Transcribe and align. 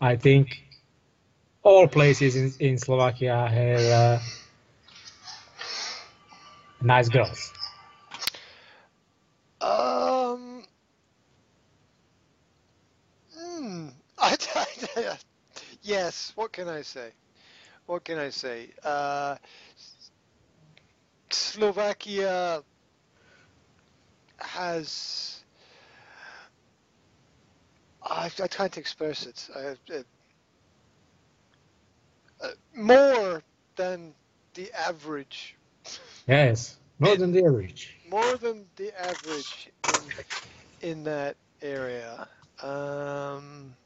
I 0.00 0.16
think 0.16 0.58
all 1.62 1.88
places 1.88 2.36
in, 2.36 2.52
in 2.60 2.78
Slovakia 2.78 3.48
have 3.48 3.80
uh, 3.84 4.18
nice 6.82 7.08
girls. 7.08 7.52
Um. 9.60 10.62
hmm, 13.36 13.88
I, 14.18 14.36
I- 14.96 15.18
yes. 15.82 16.32
What 16.36 16.52
can 16.52 16.68
I 16.68 16.82
say? 16.82 17.10
What 17.86 18.04
can 18.04 18.18
I 18.18 18.30
say? 18.30 18.70
Uh, 18.84 19.36
Slovakia 21.30 22.62
has. 24.38 25.33
I, 28.04 28.30
I 28.42 28.48
can't 28.48 28.78
express 28.78 29.26
it. 29.26 29.48
I, 29.56 29.60
uh, 29.94 30.02
uh, 32.42 32.48
more 32.74 33.42
than 33.76 34.14
the 34.54 34.70
average 34.72 35.56
Yes, 36.28 36.78
more 36.98 37.16
than 37.16 37.32
the 37.32 37.44
average. 37.44 37.98
more 38.04 38.36
than 38.38 38.66
the 38.76 38.92
average 39.00 39.70
in, 39.84 40.14
in 40.80 41.04
that 41.04 41.36
area. 41.62 42.28
Um, 42.62 43.76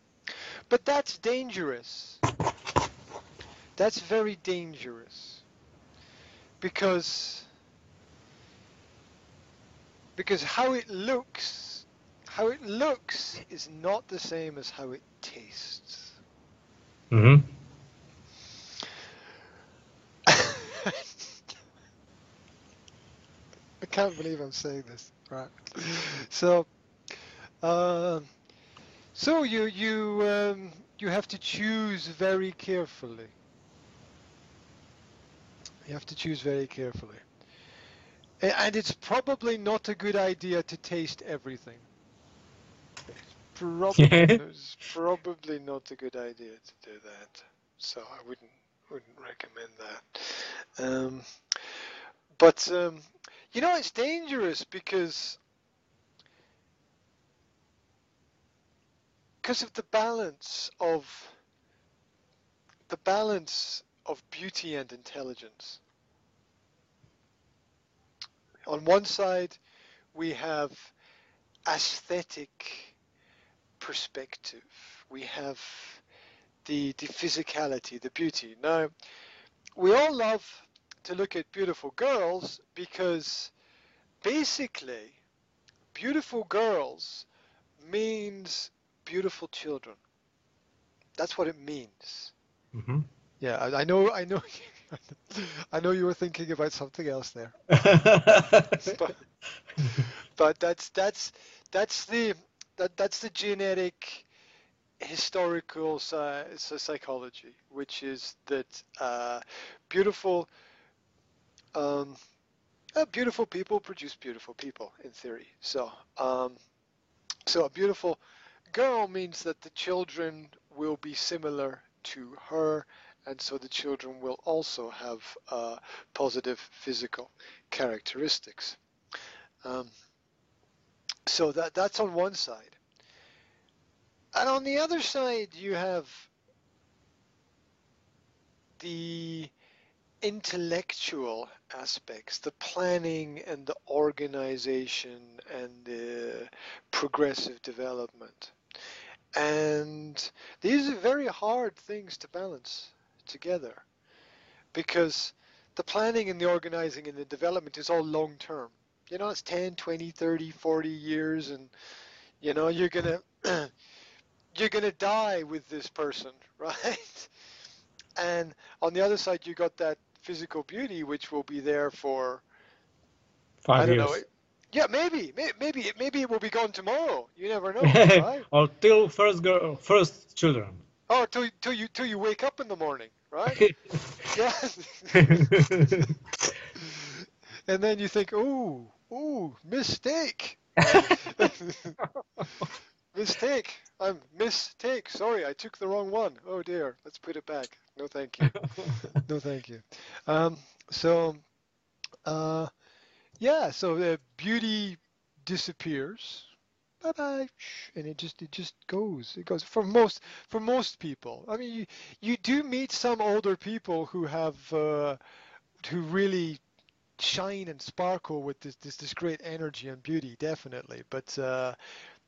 but 0.71 0.85
that's 0.85 1.19
dangerous. 1.19 2.21
That's 3.77 4.01
very 4.01 4.37
dangerous 4.37 5.43
because 6.61 7.45
because 10.17 10.43
how 10.43 10.75
it 10.75 10.89
looks, 10.91 11.78
how 12.38 12.47
it 12.47 12.62
looks 12.62 13.41
is 13.51 13.69
not 13.69 14.06
the 14.06 14.19
same 14.19 14.59
as 14.59 14.70
how 14.70 14.92
it 14.92 15.02
tastes. 15.20 16.12
hmm 17.11 17.34
I 23.83 23.86
can't 23.91 24.17
believe 24.17 24.41
I'm 24.41 24.53
saying 24.53 24.84
this. 24.86 25.11
Right. 25.28 25.48
So, 26.30 26.64
um, 27.64 28.25
so 29.14 29.42
you 29.42 29.64
you 29.64 30.23
um, 30.28 30.70
you 31.00 31.08
have 31.08 31.27
to 31.28 31.39
choose 31.39 32.06
very 32.06 32.52
carefully. 32.52 33.27
You 35.89 35.95
have 35.95 36.06
to 36.06 36.14
choose 36.14 36.41
very 36.41 36.69
carefully, 36.69 37.19
and 38.41 38.77
it's 38.77 38.92
probably 38.92 39.58
not 39.58 39.89
a 39.89 39.95
good 39.97 40.14
idea 40.17 40.62
to 40.62 40.77
taste 40.77 41.23
everything. 41.23 41.88
It's 43.07 43.35
probably 43.55 44.27
it's 44.39 44.77
probably 44.93 45.59
not 45.59 45.91
a 45.91 45.97
good 45.97 46.17
idea 46.17 46.53
to 46.53 46.91
do 46.91 46.99
that. 47.05 47.43
So 47.79 48.01
I 48.01 48.29
wouldn't 48.29 48.51
wouldn't 48.91 49.19
recommend 49.21 49.71
that. 49.79 50.85
Um, 50.85 51.23
but 52.39 52.71
um, 52.73 52.99
you 53.53 53.61
know, 53.61 53.77
it's 53.77 53.91
dangerous 53.91 54.65
because 54.65 55.39
because 59.43 59.63
of 59.63 59.73
the 59.75 59.85
balance 59.85 60.71
of 60.81 61.07
the 62.89 62.99
balance 62.99 63.83
of 64.07 64.23
beauty 64.31 64.77
and 64.77 64.91
intelligence. 64.93 65.81
On 68.67 68.85
one 68.85 69.05
side, 69.05 69.57
we 70.15 70.33
have 70.33 70.73
aesthetic 71.69 72.88
perspective. 73.81 74.65
We 75.11 75.23
have 75.23 75.61
the 76.67 76.93
the 76.98 77.07
physicality, 77.09 78.01
the 78.01 78.11
beauty. 78.11 78.57
Now, 78.62 78.91
we 79.77 79.95
all 79.95 80.15
love 80.15 80.62
to 81.05 81.15
look 81.15 81.37
at 81.37 81.51
beautiful 81.53 81.91
girls 81.97 82.61
because 82.75 83.51
basically 84.23 85.13
beautiful 85.95 86.45
girls 86.45 87.27
means 87.91 88.70
beautiful 89.05 89.48
children 89.48 89.97
that's 91.17 91.36
what 91.39 91.48
it 91.48 91.58
means 91.58 92.33
hmm 92.73 93.01
yeah 93.41 93.57
i, 93.57 93.81
I 93.81 93.85
know 93.85 94.11
i 94.13 94.25
know 94.25 94.41
i 95.73 95.81
know 95.81 95.91
you 95.92 96.07
were 96.07 96.14
thinking 96.14 96.51
about 96.52 96.73
something 96.73 97.08
else 97.08 97.31
there 97.31 97.55
but, 98.97 99.14
but 100.36 100.58
that's 100.61 100.89
that's 100.91 101.33
that's 101.73 102.07
the 102.07 102.35
that, 102.78 102.96
that's 102.96 103.20
the 103.20 103.30
genetic 103.30 104.24
historical 105.00 105.98
psy- 105.98 106.44
psychology 106.56 107.55
which 107.70 108.02
is 108.02 108.36
that 108.46 108.83
uh, 109.00 109.40
beautiful 109.89 110.48
um, 111.74 112.16
uh, 112.96 113.05
beautiful 113.06 113.46
people 113.46 113.80
produce 113.80 114.14
beautiful 114.16 114.55
people 114.55 114.92
in 115.05 115.11
theory. 115.11 115.46
So, 115.61 115.90
um, 116.18 116.56
so 117.46 117.64
a 117.64 117.70
beautiful 117.70 118.18
girl 118.72 119.08
means 119.08 119.42
that 119.45 119.60
the 119.62 119.70
children 119.70 120.48
will 120.77 120.96
be 120.98 121.14
similar 121.14 121.83
to 122.05 122.36
her, 122.48 122.86
and 123.27 123.40
so 123.40 123.58
the 123.58 123.68
children 123.68 124.20
will 124.20 124.39
also 124.45 124.90
have 124.90 125.22
uh, 125.50 125.77
positive 126.14 126.58
physical 126.72 127.30
characteristics. 127.70 128.76
Um, 129.64 129.88
so 131.28 131.52
that 131.52 131.75
that's 131.75 132.00
on 132.00 132.14
one 132.14 132.34
side, 132.34 132.76
and 134.34 134.49
on 134.49 134.64
the 134.64 134.78
other 134.78 135.00
side 135.00 135.49
you 135.55 135.75
have 135.75 136.08
the 138.81 139.49
intellectual 140.22 141.49
aspects, 141.76 142.38
the 142.38 142.52
planning 142.52 143.40
and 143.46 143.66
the 143.66 143.75
organization 143.88 145.20
and 145.55 145.70
the 145.84 146.49
progressive 146.90 147.60
development. 147.62 148.52
And 149.37 150.31
these 150.60 150.88
are 150.88 150.96
very 150.96 151.26
hard 151.26 151.76
things 151.76 152.16
to 152.19 152.28
balance 152.28 152.88
together 153.26 153.75
because 154.72 155.32
the 155.76 155.84
planning 155.84 156.31
and 156.31 156.40
the 156.40 156.50
organizing 156.50 157.06
and 157.08 157.16
the 157.16 157.25
development 157.25 157.78
is 157.78 157.90
all 157.90 158.02
long 158.02 158.34
term. 158.38 158.70
You 159.11 159.19
know, 159.19 159.29
it's 159.29 159.43
10, 159.43 159.75
20, 159.75 160.11
30, 160.11 160.50
40 160.50 160.88
years 160.88 161.50
and 161.50 161.69
you 162.41 162.55
know, 162.55 162.69
you're 162.69 162.88
going 162.88 163.20
to 163.44 163.70
you're 164.56 164.69
going 164.70 164.85
to 164.85 164.93
die 164.93 165.43
with 165.44 165.69
this 165.69 165.88
person, 165.88 166.32
right? 166.58 167.29
And 168.19 168.55
on 168.82 168.93
the 168.94 169.00
other 169.02 169.17
side 169.17 169.46
you 169.46 169.55
got 169.55 169.76
that 169.79 169.99
physical 170.20 170.62
beauty, 170.62 171.02
which 171.05 171.31
will 171.32 171.43
be 171.44 171.61
there 171.61 171.91
for 171.91 172.43
I 173.75 173.87
don't 173.87 173.96
years. 173.96 173.99
know. 173.99 174.17
Yeah, 174.73 174.87
maybe, 174.91 175.32
maybe, 175.58 175.81
it- 175.82 175.99
maybe 175.99 176.23
it 176.23 176.31
will 176.31 176.38
be 176.40 176.50
gone 176.50 176.73
tomorrow. 176.73 177.29
You 177.37 177.49
never 177.49 177.73
know, 177.73 178.02
right? 178.14 178.46
or 178.52 178.69
till 178.81 179.08
first 179.08 179.43
girl, 179.43 179.76
first 179.76 180.37
children. 180.37 180.75
Oh, 181.11 181.26
till 181.26 181.49
till 181.61 181.73
you 181.73 181.88
till 181.88 182.06
you 182.06 182.19
wake 182.19 182.43
up 182.44 182.61
in 182.61 182.69
the 182.69 182.76
morning, 182.76 183.11
right? 183.31 183.58
Yeah. 184.35 184.52
and 187.69 187.82
then 187.82 187.99
you 187.99 188.08
think, 188.08 188.32
ooh, 188.32 188.90
ooh, 189.12 189.56
mistake, 189.64 190.58
mistake. 193.17 193.75
I'm 194.00 194.20
mistake. 194.38 195.08
Sorry, 195.08 195.44
I 195.44 195.52
took 195.52 195.76
the 195.79 195.88
wrong 195.88 196.11
one. 196.11 196.35
Oh 196.46 196.62
dear. 196.62 196.96
Let's 197.05 197.19
put 197.19 197.37
it 197.37 197.46
back. 197.46 197.67
No, 197.99 198.06
thank 198.06 198.38
you. 198.41 198.49
No, 199.29 199.41
thank 199.41 199.69
you. 199.69 199.81
Um, 200.26 200.56
so, 200.91 201.37
uh, 202.25 202.69
yeah. 203.38 203.70
So 203.70 203.96
the 203.96 204.20
beauty 204.37 204.96
disappears. 205.44 206.44
Bye 207.02 207.12
bye, 207.12 207.49
and 207.94 208.06
it 208.06 208.19
just 208.19 208.43
it 208.43 208.50
just 208.50 208.75
goes. 208.87 209.37
It 209.37 209.46
goes 209.46 209.62
for 209.62 209.82
most 209.85 210.20
for 210.49 210.61
most 210.61 210.99
people. 210.99 211.44
I 211.49 211.56
mean, 211.56 211.72
you 211.72 211.87
you 212.20 212.37
do 212.38 212.62
meet 212.62 212.93
some 212.93 213.20
older 213.20 213.56
people 213.56 214.06
who 214.06 214.25
have 214.26 214.72
uh, 214.72 215.16
who 215.88 216.00
really 216.02 216.58
shine 217.20 217.69
and 217.69 217.81
sparkle 217.81 218.43
with 218.43 218.61
this 218.61 218.76
this, 218.76 218.97
this 218.97 219.15
great 219.15 219.41
energy 219.44 219.88
and 219.88 220.03
beauty, 220.03 220.37
definitely. 220.38 221.03
But 221.11 221.38
uh, 221.38 221.75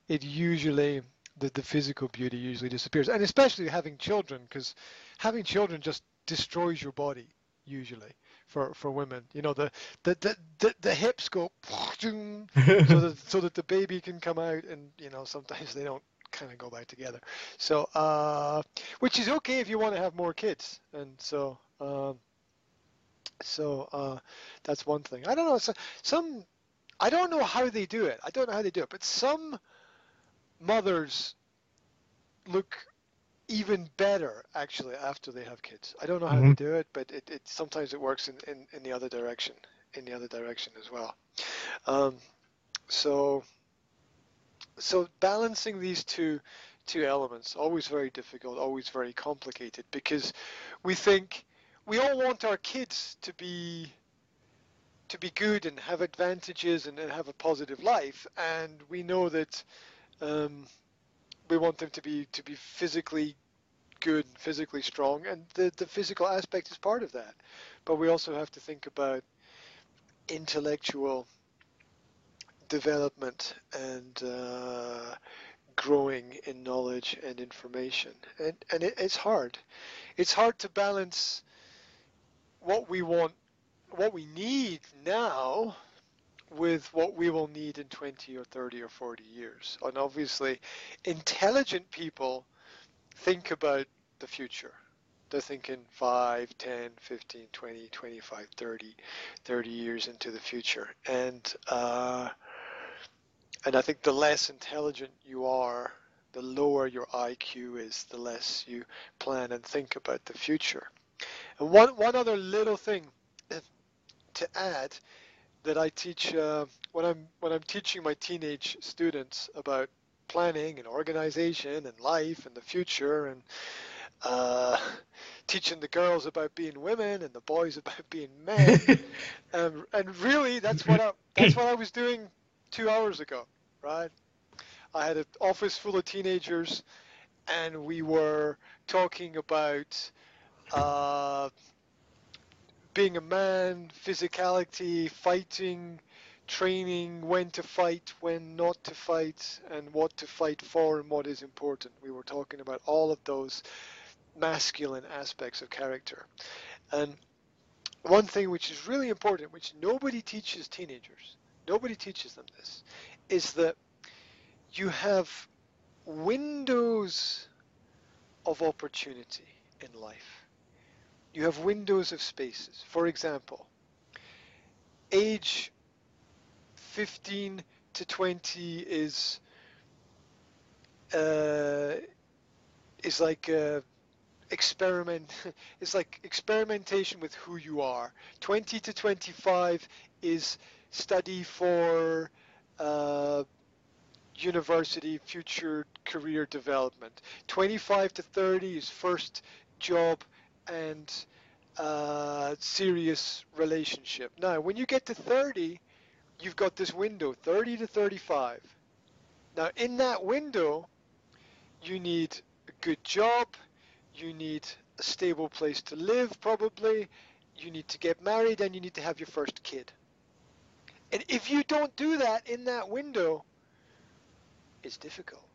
it 0.09 0.25
usually 0.25 1.03
the, 1.39 1.51
the 1.55 1.63
physical 1.63 2.09
beauty 2.09 2.37
usually 2.37 2.69
disappears, 2.71 3.09
and 3.09 3.23
especially 3.23 3.69
having 3.69 3.97
children, 3.97 4.43
because 4.49 4.75
having 5.19 5.45
children 5.45 5.81
just 5.81 6.03
destroys 6.27 6.83
your 6.83 6.93
body 6.93 7.27
usually 7.65 8.13
for 8.47 8.75
for 8.75 8.91
women. 8.91 9.25
You 9.33 9.43
know 9.43 9.55
the 9.55 9.71
the 10.03 10.17
the, 10.21 10.37
the, 10.59 10.75
the 10.81 10.95
hips 10.95 11.29
go 11.29 11.51
so 11.65 12.47
that 12.59 13.15
so 13.27 13.41
that 13.41 13.55
the 13.55 13.63
baby 13.65 14.01
can 14.01 14.21
come 14.21 14.39
out, 14.39 14.65
and 14.65 14.91
you 14.99 15.11
know 15.11 15.25
sometimes 15.25 15.75
they 15.75 15.85
don't 15.85 16.03
kind 16.33 16.53
of 16.53 16.59
go 16.59 16.71
back 16.71 16.87
together. 16.87 17.21
So 17.59 17.89
uh, 17.95 18.63
which 19.01 19.19
is 19.19 19.29
okay 19.29 19.61
if 19.61 19.69
you 19.69 19.79
want 19.79 19.95
to 19.95 20.01
have 20.01 20.15
more 20.15 20.35
kids, 20.35 20.81
and 20.93 21.15
so. 21.19 21.59
Um, 21.81 22.19
so 23.43 23.89
uh, 23.93 24.19
that's 24.65 24.87
one 24.87 25.03
thing. 25.03 25.27
I 25.27 25.35
don't 25.35 25.47
know. 25.47 25.59
So, 25.59 25.73
some 26.03 26.45
I 27.01 27.11
don't 27.11 27.31
know 27.31 27.43
how 27.45 27.69
they 27.71 27.87
do 27.87 28.07
it. 28.07 28.21
I 28.25 28.31
don't 28.31 28.49
know 28.49 28.55
how 28.55 28.63
they 28.63 28.71
do 28.71 28.83
it, 28.83 28.91
but 28.91 29.05
some 29.05 29.59
mothers 30.61 31.35
look 32.49 32.77
even 33.49 33.89
better 33.97 34.45
actually 34.55 34.95
after 34.97 35.33
they 35.33 35.45
have 35.45 35.63
kids. 35.63 35.95
I 36.01 36.07
don't 36.07 36.21
know 36.21 36.29
how 36.29 36.41
Mhm. 36.41 36.49
they 36.49 36.55
do 36.55 36.75
it, 36.75 36.87
but 36.93 37.11
it, 37.11 37.29
it 37.31 37.43
sometimes 37.49 37.93
it 37.95 38.01
works 38.01 38.29
in, 38.29 38.37
in, 38.47 38.67
in 38.73 38.83
the 38.83 38.93
other 38.93 39.09
direction, 39.09 39.55
in 39.95 40.05
the 40.05 40.13
other 40.13 40.29
direction 40.29 40.73
as 40.79 40.91
well. 40.91 41.15
Um, 41.87 42.17
so 42.89 43.45
so 44.79 45.09
balancing 45.21 45.81
these 45.81 46.05
two 46.05 46.41
two 46.87 47.05
elements 47.05 47.57
always 47.57 47.87
very 47.87 48.11
difficult, 48.11 48.59
always 48.59 48.89
very 48.89 49.13
complicated 49.13 49.85
because 49.93 50.33
we 50.83 50.95
think 50.95 51.45
we 51.91 51.99
all 51.99 52.17
want 52.17 52.45
our 52.45 52.57
kids 52.59 53.17
to 53.21 53.35
be 53.35 53.93
to 55.09 55.19
be 55.19 55.31
good 55.31 55.67
and 55.67 55.81
have 55.81 56.03
advantages 56.03 56.87
and, 56.87 57.01
and 57.01 57.11
have 57.11 57.27
a 57.27 57.33
positive 57.33 57.83
life, 57.83 58.29
and 58.39 58.79
we 58.89 59.03
know 59.03 59.29
that 59.29 59.65
um, 60.23 60.65
we 61.49 61.59
want 61.59 61.79
them 61.79 61.91
to 61.91 62.01
be 62.01 62.29
to 62.31 62.45
be 62.45 62.55
physically 62.55 63.35
good, 63.99 64.25
physically 64.39 64.83
strong, 64.83 65.27
and 65.27 65.45
the 65.55 65.73
the 65.79 65.87
physical 65.87 66.29
aspect 66.29 66.71
is 66.71 66.79
part 66.79 67.03
of 67.03 67.11
that. 67.11 67.35
But 67.85 67.97
we 67.97 68.09
also 68.09 68.37
have 68.37 68.53
to 68.53 68.61
think 68.61 68.87
about 68.87 69.25
intellectual 70.29 71.27
development 72.69 73.55
and 73.77 74.23
uh, 74.25 75.17
growing 75.75 76.39
in 76.47 76.63
knowledge 76.63 77.19
and 77.27 77.41
information, 77.41 78.13
and 78.39 78.55
and 78.73 78.85
it, 78.85 78.95
it's 78.97 79.17
hard. 79.17 79.59
It's 80.17 80.33
hard 80.33 80.57
to 80.61 80.69
balance 80.69 81.43
what 82.61 82.89
we 82.89 83.03
want, 83.03 83.33
what 83.91 84.13
we 84.13 84.27
need 84.27 84.81
now 85.05 85.77
with 86.51 86.93
what 86.93 87.15
we 87.15 87.31
will 87.31 87.49
need 87.49 87.79
in 87.79 87.85
20 87.85 88.37
or 88.37 88.45
30 88.45 88.83
or 88.83 88.89
40 88.89 89.23
years. 89.23 89.79
And 89.83 89.97
obviously, 89.97 90.61
intelligent 91.05 91.91
people 91.91 92.45
think 93.17 93.51
about 93.51 93.87
the 94.19 94.27
future. 94.27 94.73
They're 95.31 95.41
thinking 95.41 95.79
5, 95.91 96.59
10, 96.59 96.91
15, 97.01 97.43
20, 97.53 97.89
25, 97.93 98.47
30, 98.57 98.97
30 99.45 99.71
years 99.71 100.09
into 100.09 100.33
the 100.33 100.41
future. 100.41 100.89
And 101.07 101.55
uh, 101.69 102.31
and 103.65 103.77
I 103.77 103.83
think 103.83 104.03
the 104.03 104.13
less 104.13 104.49
intelligent 104.49 105.11
you 105.25 105.47
are, 105.47 105.93
the 106.33 106.41
lower 106.41 106.87
your 106.87 107.07
IQ 107.07 107.79
is, 107.79 108.05
the 108.05 108.17
less 108.17 108.65
you 108.67 108.85
plan 109.19 109.53
and 109.53 109.63
think 109.63 109.97
about 109.97 110.25
the 110.25 110.33
future. 110.33 110.91
One 111.61 111.91
one 111.97 112.17
other 112.17 112.37
little 112.39 112.79
thing 112.79 113.07
to 114.35 114.49
add 114.59 114.97
that 115.65 115.79
I 115.79 115.91
teach 115.91 116.35
uh, 116.35 116.67
when 116.93 117.07
I'm 117.07 117.29
when 117.41 117.53
I'm 117.53 117.63
teaching 117.63 118.03
my 118.03 118.15
teenage 118.15 118.79
students 118.81 119.51
about 119.57 119.91
planning 120.29 120.79
and 120.79 120.89
organization 120.89 121.87
and 121.87 122.01
life 122.01 122.47
and 122.47 122.55
the 122.57 122.63
future 122.63 123.27
and 123.29 123.43
uh, 124.25 124.79
teaching 125.49 125.81
the 125.81 125.89
girls 125.89 126.27
about 126.27 126.55
being 126.55 126.81
women 126.81 127.23
and 127.23 127.33
the 127.35 127.43
boys 127.43 127.77
about 127.79 128.09
being 128.11 128.31
men 128.45 128.79
and 129.55 129.85
and 129.93 130.17
really 130.19 130.61
that's 130.61 130.87
what 130.87 131.01
I, 131.01 131.13
that's 131.37 131.57
what 131.57 131.67
I 131.67 131.75
was 131.75 131.91
doing 131.93 132.29
two 132.73 132.91
hours 132.91 133.21
ago 133.21 133.47
right? 133.83 134.11
I 134.95 135.07
had 135.07 135.19
an 135.19 135.27
office 135.41 135.79
full 135.79 135.97
of 135.97 136.05
teenagers 136.05 136.83
and 137.49 137.85
we 137.85 138.03
were 138.03 138.59
talking 138.89 139.37
about 139.37 140.11
uh, 140.73 141.51
being 142.95 143.17
a 143.17 143.21
man, 143.21 143.91
physicality, 144.05 145.11
fighting, 145.11 146.01
training, 146.47 147.27
when 147.27 147.51
to 147.51 147.63
fight, 147.63 148.13
when 148.21 148.57
not 148.57 148.83
to 148.85 148.95
fight, 148.95 149.61
and 149.71 149.93
what 149.93 150.17
to 150.17 150.27
fight 150.27 150.61
for 150.61 151.01
and 151.01 151.09
what 151.09 151.27
is 151.27 151.43
important. 151.43 151.95
We 152.03 152.11
were 152.11 152.25
talking 152.25 152.61
about 152.61 152.83
all 152.87 153.13
of 153.13 153.19
those 153.25 153.63
masculine 154.39 155.05
aspects 155.19 155.63
of 155.63 155.71
character. 155.71 156.27
And 156.93 157.17
one 158.03 158.27
thing 158.27 158.51
which 158.51 158.71
is 158.71 158.89
really 158.89 159.09
important, 159.09 159.53
which 159.53 159.73
nobody 159.81 160.23
teaches 160.23 160.69
teenagers, 160.69 161.37
nobody 161.69 161.95
teaches 161.95 162.35
them 162.35 162.47
this, 162.57 162.83
is 163.29 163.53
that 163.55 163.77
you 164.73 164.89
have 164.89 165.49
windows 166.05 167.49
of 168.47 168.63
opportunity 168.63 169.45
in 169.81 170.01
life 170.01 170.40
you 171.33 171.45
have 171.45 171.59
windows 171.59 172.13
of 172.13 172.21
spaces. 172.21 172.85
For 172.89 173.07
example, 173.07 173.67
age 175.13 175.73
15 176.75 177.63
to 177.95 178.05
20 178.05 178.79
is 178.81 179.41
uh, 181.15 181.95
is 183.03 183.21
like 183.21 183.49
uh, 183.49 183.81
experiment. 184.51 185.33
It's 185.81 185.95
like 185.95 186.21
experimentation 186.25 187.21
with 187.21 187.35
who 187.35 187.57
you 187.57 187.81
are. 187.81 188.13
20 188.41 188.81
to 188.81 188.93
25 188.93 189.89
is 190.23 190.59
study 190.91 191.43
for 191.43 192.31
uh, 192.79 193.45
university, 194.37 195.19
future 195.19 195.87
career 196.05 196.47
development. 196.47 197.23
25 197.49 198.15
to 198.15 198.23
30 198.23 198.79
is 198.79 198.89
first 198.89 199.43
job 199.79 200.23
and 200.71 201.13
uh, 201.77 202.55
serious 202.59 203.45
relationship. 203.57 204.33
Now, 204.41 204.61
when 204.61 204.77
you 204.77 204.87
get 204.87 205.07
to 205.07 205.15
30, 205.15 205.79
you've 206.41 206.57
got 206.57 206.77
this 206.77 206.93
window, 206.93 207.33
30 207.33 207.79
to 207.79 207.87
35. 207.87 208.61
Now, 209.57 209.71
in 209.77 209.97
that 209.99 210.25
window, 210.25 210.89
you 211.83 211.99
need 211.99 212.37
a 212.69 212.73
good 212.81 213.03
job, 213.05 213.49
you 214.15 214.33
need 214.33 214.67
a 214.99 215.03
stable 215.03 215.49
place 215.49 215.83
to 215.83 215.97
live, 215.97 216.41
probably, 216.41 217.09
you 217.57 217.71
need 217.71 217.89
to 217.89 217.99
get 217.99 218.23
married, 218.23 218.61
and 218.61 218.75
you 218.75 218.81
need 218.81 218.95
to 218.95 219.03
have 219.03 219.19
your 219.19 219.27
first 219.27 219.63
kid. 219.63 219.91
And 221.13 221.25
if 221.29 221.51
you 221.51 221.65
don't 221.65 221.95
do 221.97 222.19
that 222.19 222.49
in 222.49 222.65
that 222.65 222.89
window, 222.89 223.45
it's 224.83 224.97
difficult 224.97 225.50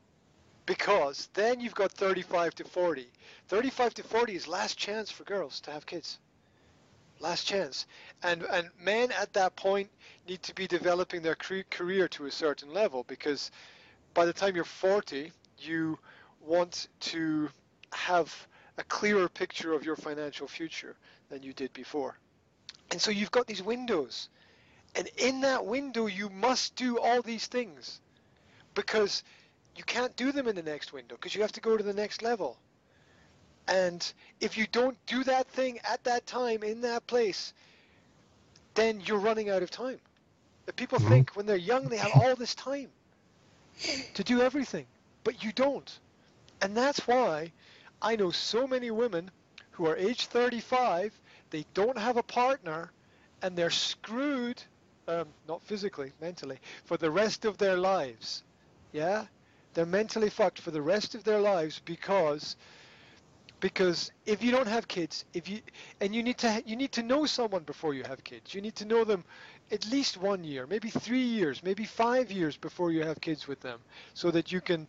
because 0.66 1.30
then 1.34 1.60
you've 1.60 1.76
got 1.76 1.92
35 1.92 2.56
to 2.56 2.64
40. 2.64 3.08
35 3.48 3.94
to 3.96 4.04
40 4.04 4.36
is 4.36 4.48
last 4.48 4.78
chance 4.78 5.12
for 5.12 5.24
girls 5.24 5.60
to 5.62 5.72
have 5.72 5.86
kids. 5.86 6.20
Last 7.20 7.46
chance. 7.46 7.86
And 8.24 8.44
and 8.44 8.70
men 8.80 9.12
at 9.12 9.34
that 9.34 9.56
point 9.56 9.90
need 10.28 10.44
to 10.44 10.56
be 10.56 10.68
developing 10.68 11.22
their 11.22 11.36
career 11.36 12.08
to 12.10 12.26
a 12.26 12.32
certain 12.32 12.74
level 12.74 13.04
because 13.08 13.52
by 14.14 14.26
the 14.26 14.34
time 14.34 14.56
you're 14.56 14.66
40, 14.66 15.32
you 15.60 15.98
want 16.42 16.88
to 17.02 17.50
have 17.94 18.48
a 18.78 18.84
clearer 18.84 19.30
picture 19.30 19.74
of 19.74 19.86
your 19.86 19.96
financial 19.96 20.48
future 20.48 20.96
than 21.30 21.44
you 21.44 21.54
did 21.54 21.72
before. 21.74 22.18
And 22.92 23.02
so 23.02 23.12
you've 23.12 23.32
got 23.32 23.48
these 23.48 23.64
windows. 23.64 24.30
And 24.96 25.10
in 25.18 25.42
that 25.42 25.66
window 25.66 26.08
you 26.08 26.30
must 26.30 26.76
do 26.76 27.00
all 27.00 27.22
these 27.22 27.48
things 27.48 28.00
because 28.74 29.24
you 29.76 29.84
can't 29.84 30.16
do 30.16 30.32
them 30.32 30.48
in 30.48 30.56
the 30.56 30.64
next 30.64 30.94
window 30.94 31.16
because 31.16 31.36
you 31.36 31.42
have 31.42 31.52
to 31.54 31.62
go 31.62 31.78
to 31.78 31.84
the 31.84 31.94
next 31.94 32.22
level. 32.22 32.58
And 33.68 34.14
if 34.40 34.58
you 34.58 34.68
don't 34.72 34.98
do 35.08 35.24
that 35.24 35.48
thing 35.48 35.80
at 35.84 36.04
that 36.04 36.26
time 36.26 36.64
in 36.64 36.82
that 36.82 37.06
place, 37.08 37.54
then 38.76 39.02
you're 39.02 39.20
running 39.20 39.50
out 39.50 39.64
of 39.64 39.72
time. 39.72 40.00
The 40.66 40.74
people 40.74 41.00
mm-hmm. 41.00 41.10
think 41.10 41.32
when 41.32 41.46
they're 41.46 41.56
young 41.56 41.88
they 41.88 41.98
have 41.98 42.12
all 42.16 42.36
this 42.36 42.56
time 42.56 42.90
to 44.14 44.24
do 44.24 44.42
everything, 44.42 44.86
but 45.24 45.44
you 45.44 45.52
don't. 45.52 46.00
And 46.62 46.76
that's 46.76 47.08
why 47.08 47.52
I 48.02 48.16
know 48.16 48.32
so 48.32 48.68
many 48.68 48.92
women 48.92 49.32
who 49.72 49.88
are 49.88 49.96
age 49.98 50.28
35, 50.28 51.12
they 51.50 51.66
don't 51.74 51.98
have 51.98 52.18
a 52.18 52.24
partner, 52.24 52.92
and 53.42 53.58
they're 53.58 53.70
screwed, 53.70 54.62
um, 55.08 55.28
not 55.48 55.62
physically, 55.64 56.14
mentally, 56.22 56.60
for 56.86 56.98
the 56.98 57.12
rest 57.12 57.46
of 57.46 57.58
their 57.58 57.78
lives. 57.78 58.44
Yeah? 58.94 59.26
They're 59.76 59.86
mentally 59.86 60.30
fucked 60.30 60.60
for 60.60 60.72
the 60.72 60.82
rest 60.82 61.14
of 61.14 61.24
their 61.24 61.40
lives 61.40 61.80
because 61.86 62.56
because 63.60 64.12
if 64.26 64.44
you 64.44 64.52
don't 64.52 64.68
have 64.68 64.88
kids 64.88 65.26
if 65.34 65.48
you 65.48 65.60
and 66.02 66.16
you 66.16 66.24
need 66.24 66.38
to 66.38 66.64
you 66.66 66.76
need 66.76 66.92
to 66.92 67.04
know 67.04 67.26
someone 67.26 67.64
before 67.64 67.94
you 67.94 68.04
have 68.04 68.24
kids. 68.24 68.54
You 68.54 68.62
need 68.62 68.76
to 68.76 68.86
know 68.86 69.04
them 69.04 69.24
at 69.72 69.86
least 69.92 70.18
one 70.18 70.44
year 70.44 70.66
maybe 70.66 70.90
three 70.90 71.24
years 71.24 71.62
maybe 71.64 71.86
five 71.86 72.32
years 72.32 72.58
before 72.58 72.92
you 72.92 73.04
have 73.04 73.22
kids 73.22 73.48
with 73.48 73.60
them 73.62 73.80
so 74.14 74.32
that 74.32 74.52
you 74.52 74.62
can 74.62 74.88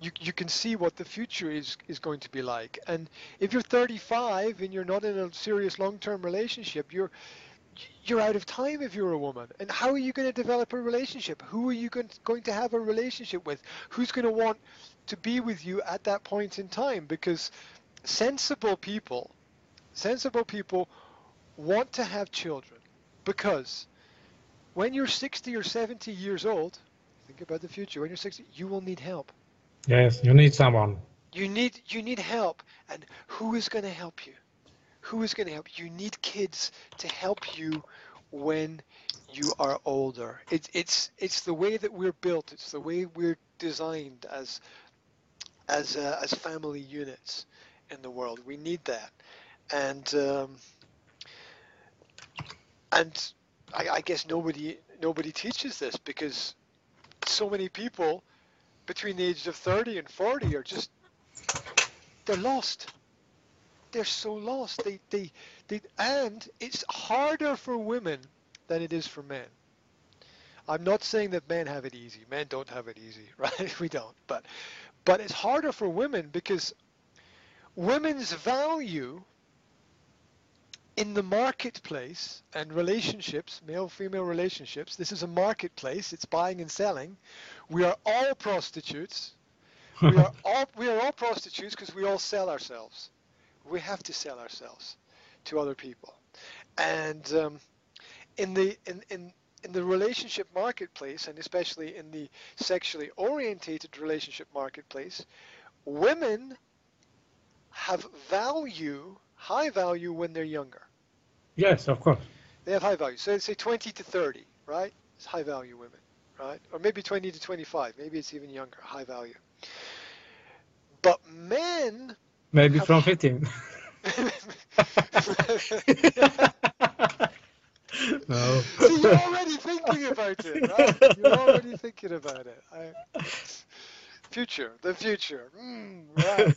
you, 0.00 0.10
you 0.18 0.32
can 0.32 0.48
see 0.48 0.76
what 0.76 0.96
the 0.96 1.04
future 1.04 1.50
is 1.50 1.76
is 1.88 1.98
going 1.98 2.20
to 2.20 2.30
be 2.30 2.40
like. 2.40 2.78
And 2.86 3.10
if 3.38 3.52
you're 3.52 3.62
35 3.62 4.62
and 4.62 4.72
you're 4.72 4.84
not 4.84 5.04
in 5.04 5.18
a 5.18 5.32
serious 5.32 5.78
long-term 5.78 6.22
relationship 6.22 6.92
you're 6.92 7.10
you're 8.04 8.20
out 8.20 8.36
of 8.36 8.46
time 8.46 8.82
if 8.82 8.94
you're 8.94 9.12
a 9.12 9.18
woman. 9.18 9.48
And 9.58 9.70
how 9.70 9.90
are 9.90 9.98
you 9.98 10.12
going 10.12 10.28
to 10.28 10.32
develop 10.32 10.72
a 10.72 10.80
relationship? 10.80 11.42
Who 11.42 11.68
are 11.68 11.72
you 11.72 11.88
going 11.88 12.42
to 12.42 12.52
have 12.52 12.74
a 12.74 12.80
relationship 12.80 13.46
with? 13.46 13.62
Who's 13.90 14.12
going 14.12 14.24
to 14.24 14.30
want 14.30 14.58
to 15.06 15.16
be 15.16 15.40
with 15.40 15.64
you 15.64 15.82
at 15.82 16.04
that 16.04 16.24
point 16.24 16.58
in 16.58 16.68
time? 16.68 17.06
Because 17.06 17.50
sensible 18.04 18.76
people, 18.76 19.30
sensible 19.92 20.44
people 20.44 20.88
want 21.56 21.92
to 21.92 22.04
have 22.04 22.30
children 22.30 22.80
because 23.24 23.86
when 24.74 24.94
you're 24.94 25.06
60 25.06 25.54
or 25.56 25.62
70 25.62 26.12
years 26.12 26.46
old, 26.46 26.78
think 27.26 27.40
about 27.40 27.60
the 27.60 27.68
future. 27.68 28.00
When 28.00 28.10
you're 28.10 28.16
60, 28.16 28.44
you 28.54 28.66
will 28.66 28.80
need 28.80 29.00
help. 29.00 29.32
Yes, 29.86 30.20
you 30.22 30.34
need 30.34 30.54
someone. 30.54 30.98
You 31.32 31.48
need 31.48 31.80
you 31.86 32.02
need 32.02 32.18
help, 32.18 32.62
and 32.88 33.06
who 33.28 33.54
is 33.54 33.68
going 33.68 33.84
to 33.84 33.90
help 33.90 34.26
you? 34.26 34.32
Who 35.02 35.22
is 35.22 35.34
going 35.34 35.46
to 35.46 35.52
help 35.52 35.78
you? 35.78 35.90
Need 35.90 36.20
kids 36.22 36.72
to 36.98 37.08
help 37.08 37.58
you 37.58 37.82
when 38.30 38.82
you 39.32 39.54
are 39.58 39.80
older. 39.84 40.40
It's 40.50 40.68
it's 40.74 41.10
it's 41.18 41.42
the 41.42 41.54
way 41.54 41.76
that 41.76 41.92
we're 41.92 42.12
built. 42.12 42.52
It's 42.52 42.72
the 42.72 42.80
way 42.80 43.06
we're 43.06 43.38
designed 43.58 44.26
as 44.30 44.60
as 45.68 45.96
uh, 45.96 46.20
as 46.22 46.32
family 46.34 46.80
units 46.80 47.46
in 47.90 48.02
the 48.02 48.10
world. 48.10 48.40
We 48.46 48.56
need 48.56 48.84
that, 48.84 49.12
and 49.72 50.14
um, 50.14 50.56
and 52.92 53.32
I, 53.74 53.88
I 53.88 54.00
guess 54.00 54.26
nobody 54.26 54.78
nobody 55.02 55.32
teaches 55.32 55.78
this 55.78 55.96
because 55.96 56.54
so 57.26 57.48
many 57.50 57.68
people 57.68 58.24
between 58.86 59.16
the 59.16 59.24
ages 59.24 59.46
of 59.46 59.56
30 59.56 59.98
and 59.98 60.08
40 60.10 60.56
are 60.56 60.62
just 60.62 60.90
they're 62.26 62.36
lost 62.36 62.88
they're 63.92 64.04
so 64.04 64.34
lost 64.34 64.82
they 64.84 65.00
they 65.10 65.30
they 65.68 65.80
and 65.98 66.48
it's 66.60 66.84
harder 66.88 67.56
for 67.56 67.76
women 67.76 68.20
than 68.68 68.82
it 68.82 68.92
is 68.92 69.06
for 69.06 69.22
men 69.22 69.46
i'm 70.68 70.84
not 70.84 71.02
saying 71.02 71.30
that 71.30 71.48
men 71.48 71.66
have 71.66 71.84
it 71.84 71.94
easy 71.94 72.20
men 72.30 72.46
don't 72.48 72.68
have 72.68 72.88
it 72.88 72.98
easy 72.98 73.28
right 73.38 73.80
we 73.80 73.88
don't 73.88 74.14
but 74.26 74.44
but 75.04 75.20
it's 75.20 75.32
harder 75.32 75.72
for 75.72 75.88
women 75.88 76.28
because 76.32 76.74
women's 77.76 78.32
value 78.32 79.22
in 80.96 81.14
the 81.14 81.22
marketplace 81.22 82.42
and 82.54 82.70
relationships, 82.72 83.62
male 83.66 83.88
female 83.88 84.24
relationships, 84.24 84.96
this 84.96 85.12
is 85.12 85.22
a 85.22 85.26
marketplace, 85.26 86.12
it's 86.12 86.26
buying 86.26 86.60
and 86.60 86.70
selling. 86.70 87.16
We 87.70 87.84
are 87.84 87.96
all 88.04 88.34
prostitutes. 88.34 89.32
We 90.02 90.16
are 90.18 90.30
all 90.44 90.68
we 90.76 90.88
are 90.90 91.00
all 91.00 91.12
prostitutes 91.12 91.74
because 91.74 91.94
we 91.94 92.04
all 92.04 92.18
sell 92.18 92.50
ourselves. 92.50 93.08
We 93.68 93.80
have 93.80 94.02
to 94.04 94.12
sell 94.12 94.38
ourselves 94.38 94.96
to 95.46 95.58
other 95.58 95.74
people. 95.74 96.14
And 96.78 97.32
um, 97.34 97.60
in 98.36 98.54
the 98.54 98.76
in, 98.86 99.02
in 99.10 99.32
in 99.62 99.72
the 99.72 99.84
relationship 99.84 100.48
marketplace 100.54 101.28
and 101.28 101.38
especially 101.38 101.96
in 101.96 102.10
the 102.10 102.28
sexually 102.56 103.10
orientated 103.16 103.98
relationship 103.98 104.48
marketplace, 104.54 105.24
women 105.84 106.56
have 107.70 108.06
value, 108.28 109.16
high 109.34 109.70
value 109.70 110.12
when 110.12 110.32
they're 110.32 110.44
younger. 110.44 110.82
Yes, 111.56 111.88
of 111.88 112.00
course. 112.00 112.20
They 112.64 112.72
have 112.72 112.82
high 112.82 112.96
value. 112.96 113.16
So 113.16 113.32
let's 113.32 113.44
say 113.44 113.54
20 113.54 113.92
to 113.92 114.02
30, 114.02 114.44
right? 114.66 114.92
It's 115.16 115.26
high 115.26 115.42
value 115.42 115.76
women, 115.76 115.98
right? 116.38 116.60
Or 116.72 116.78
maybe 116.78 117.02
20 117.02 117.30
to 117.30 117.40
25. 117.40 117.94
Maybe 117.98 118.18
it's 118.18 118.34
even 118.34 118.50
younger, 118.50 118.78
high 118.82 119.04
value. 119.04 119.34
But 121.02 121.20
men. 121.30 122.16
Maybe 122.52 122.78
from 122.80 123.02
15. 123.02 123.46
no. 128.28 128.60
See, 128.60 129.00
you're 129.02 129.14
already 129.14 129.56
thinking 129.56 130.06
about 130.06 130.44
it, 130.44 130.70
right? 130.70 131.16
You're 131.16 131.32
already 131.32 131.76
thinking 131.76 132.12
about 132.12 132.46
it. 132.46 132.62
I... 132.72 132.92
Future, 134.30 134.72
the 134.82 134.94
future. 134.94 135.50
Mm, 135.60 136.04
right. 136.16 136.56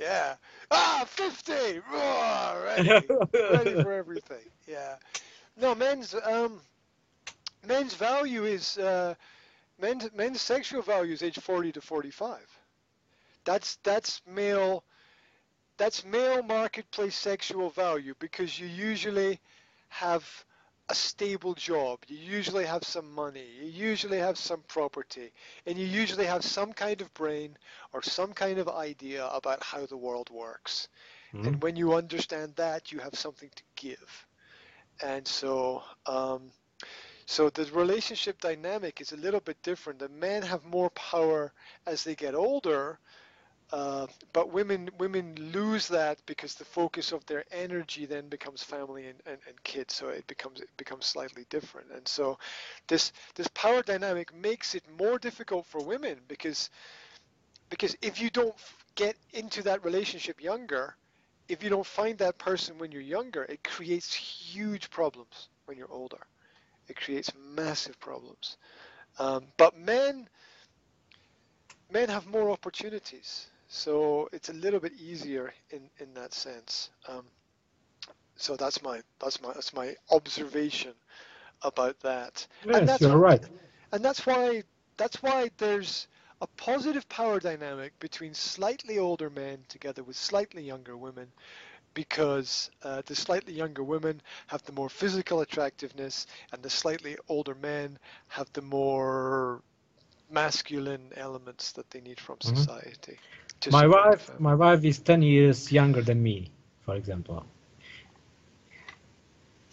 Yeah. 0.00 0.36
Ah, 0.70 1.04
50! 1.06 1.52
Oh, 1.92 2.62
ready. 2.64 2.88
ready 3.34 3.82
for 3.82 3.92
everything. 3.92 4.44
Yeah. 4.66 4.96
No, 5.60 5.74
men's 5.74 6.14
um, 6.24 6.60
men's 7.66 7.94
value 7.94 8.44
is 8.44 8.78
uh, 8.78 9.14
men's 9.78 10.08
men's 10.14 10.40
sexual 10.40 10.80
value 10.80 11.12
is 11.12 11.22
age 11.22 11.38
40 11.38 11.72
to 11.72 11.80
45. 11.82 12.38
That's 13.44 13.76
that's 13.82 14.22
male 14.26 14.84
that's 15.80 16.04
male 16.04 16.42
marketplace 16.42 17.16
sexual 17.16 17.70
value 17.70 18.12
because 18.18 18.60
you 18.60 18.66
usually 18.66 19.40
have 19.88 20.22
a 20.90 20.94
stable 20.94 21.54
job. 21.54 22.00
You 22.06 22.18
usually 22.18 22.66
have 22.66 22.84
some 22.84 23.10
money. 23.14 23.46
You 23.58 23.70
usually 23.70 24.18
have 24.18 24.36
some 24.36 24.60
property. 24.68 25.32
And 25.64 25.78
you 25.78 25.86
usually 25.86 26.26
have 26.26 26.44
some 26.44 26.74
kind 26.74 27.00
of 27.00 27.14
brain 27.14 27.56
or 27.94 28.02
some 28.02 28.34
kind 28.34 28.58
of 28.58 28.68
idea 28.68 29.26
about 29.28 29.62
how 29.62 29.86
the 29.86 29.96
world 29.96 30.28
works. 30.28 30.88
Mm-hmm. 31.32 31.46
And 31.46 31.62
when 31.62 31.76
you 31.76 31.94
understand 31.94 32.56
that, 32.56 32.92
you 32.92 32.98
have 32.98 33.14
something 33.14 33.48
to 33.56 33.62
give. 33.76 34.26
And 35.02 35.26
so, 35.26 35.82
um, 36.04 36.50
so 37.24 37.48
the 37.48 37.64
relationship 37.72 38.38
dynamic 38.42 39.00
is 39.00 39.12
a 39.12 39.16
little 39.16 39.40
bit 39.40 39.56
different. 39.62 39.98
The 39.98 40.10
men 40.10 40.42
have 40.42 40.62
more 40.66 40.90
power 40.90 41.54
as 41.86 42.04
they 42.04 42.14
get 42.14 42.34
older 42.34 42.98
uh, 43.72 44.06
but 44.32 44.52
women 44.52 44.90
women 44.98 45.34
lose 45.52 45.86
that 45.88 46.18
because 46.26 46.54
the 46.54 46.64
focus 46.64 47.12
of 47.12 47.24
their 47.26 47.44
energy 47.52 48.04
then 48.04 48.28
becomes 48.28 48.62
family 48.64 49.06
and, 49.06 49.20
and, 49.26 49.38
and 49.46 49.62
kids. 49.62 49.94
So 49.94 50.08
it 50.08 50.26
becomes 50.26 50.60
it 50.60 50.70
becomes 50.76 51.06
slightly 51.06 51.46
different. 51.50 51.88
And 51.94 52.06
so 52.06 52.38
this 52.88 53.12
this 53.36 53.48
power 53.48 53.82
dynamic 53.82 54.34
makes 54.34 54.74
it 54.74 54.82
more 54.98 55.18
difficult 55.18 55.66
for 55.66 55.82
women 55.84 56.18
because 56.26 56.70
because 57.68 57.96
if 58.02 58.20
you 58.20 58.30
don't 58.30 58.54
get 58.96 59.16
into 59.32 59.62
that 59.62 59.84
relationship 59.84 60.42
younger 60.42 60.96
if 61.48 61.62
you 61.62 61.70
don't 61.70 61.86
find 61.86 62.18
that 62.18 62.38
person 62.38 62.78
when 62.78 62.90
you're 62.92 63.00
younger 63.02 63.44
it 63.44 63.62
creates 63.64 64.12
huge 64.14 64.90
problems 64.90 65.48
when 65.66 65.78
you're 65.78 65.90
older. 65.92 66.26
It 66.88 66.96
creates 66.96 67.30
massive 67.38 68.00
problems. 68.00 68.56
Um, 69.18 69.46
but 69.56 69.78
men 69.78 70.28
men 71.90 72.08
have 72.08 72.26
more 72.26 72.50
opportunities 72.50 73.46
so 73.72 74.28
it's 74.32 74.48
a 74.48 74.52
little 74.52 74.80
bit 74.80 74.92
easier 75.00 75.54
in, 75.70 75.82
in 76.00 76.12
that 76.14 76.34
sense. 76.34 76.90
Um, 77.08 77.22
so 78.34 78.56
that's 78.56 78.82
my 78.82 79.00
that's 79.20 79.40
my 79.40 79.52
that's 79.52 79.72
my 79.72 79.94
observation 80.10 80.92
about 81.62 81.98
that. 82.00 82.46
Yes, 82.66 82.78
and 82.78 82.88
that's 82.88 83.00
you're 83.00 83.16
right. 83.16 83.42
And 83.92 84.04
that's 84.04 84.26
why 84.26 84.64
that's 84.96 85.22
why 85.22 85.50
there's 85.58 86.08
a 86.40 86.48
positive 86.56 87.08
power 87.08 87.38
dynamic 87.38 87.96
between 88.00 88.34
slightly 88.34 88.98
older 88.98 89.30
men 89.30 89.58
together 89.68 90.02
with 90.02 90.16
slightly 90.16 90.64
younger 90.64 90.96
women 90.96 91.28
because 91.94 92.72
uh, 92.82 93.02
the 93.06 93.14
slightly 93.14 93.52
younger 93.52 93.84
women 93.84 94.20
have 94.48 94.64
the 94.64 94.72
more 94.72 94.88
physical 94.88 95.42
attractiveness 95.42 96.26
and 96.52 96.60
the 96.62 96.70
slightly 96.70 97.16
older 97.28 97.54
men 97.54 97.98
have 98.28 98.52
the 98.52 98.62
more 98.62 99.62
masculine 100.30 101.12
elements 101.16 101.72
that 101.72 101.88
they 101.90 102.00
need 102.00 102.18
from 102.18 102.36
mm-hmm. 102.36 102.56
society 102.56 103.18
my 103.70 103.86
wife, 103.86 104.30
my 104.38 104.54
wife 104.54 104.84
is 104.84 104.98
ten 104.98 105.22
years 105.22 105.70
younger 105.72 106.02
than 106.02 106.22
me, 106.22 106.50
for 106.84 106.94
example. 106.94 107.44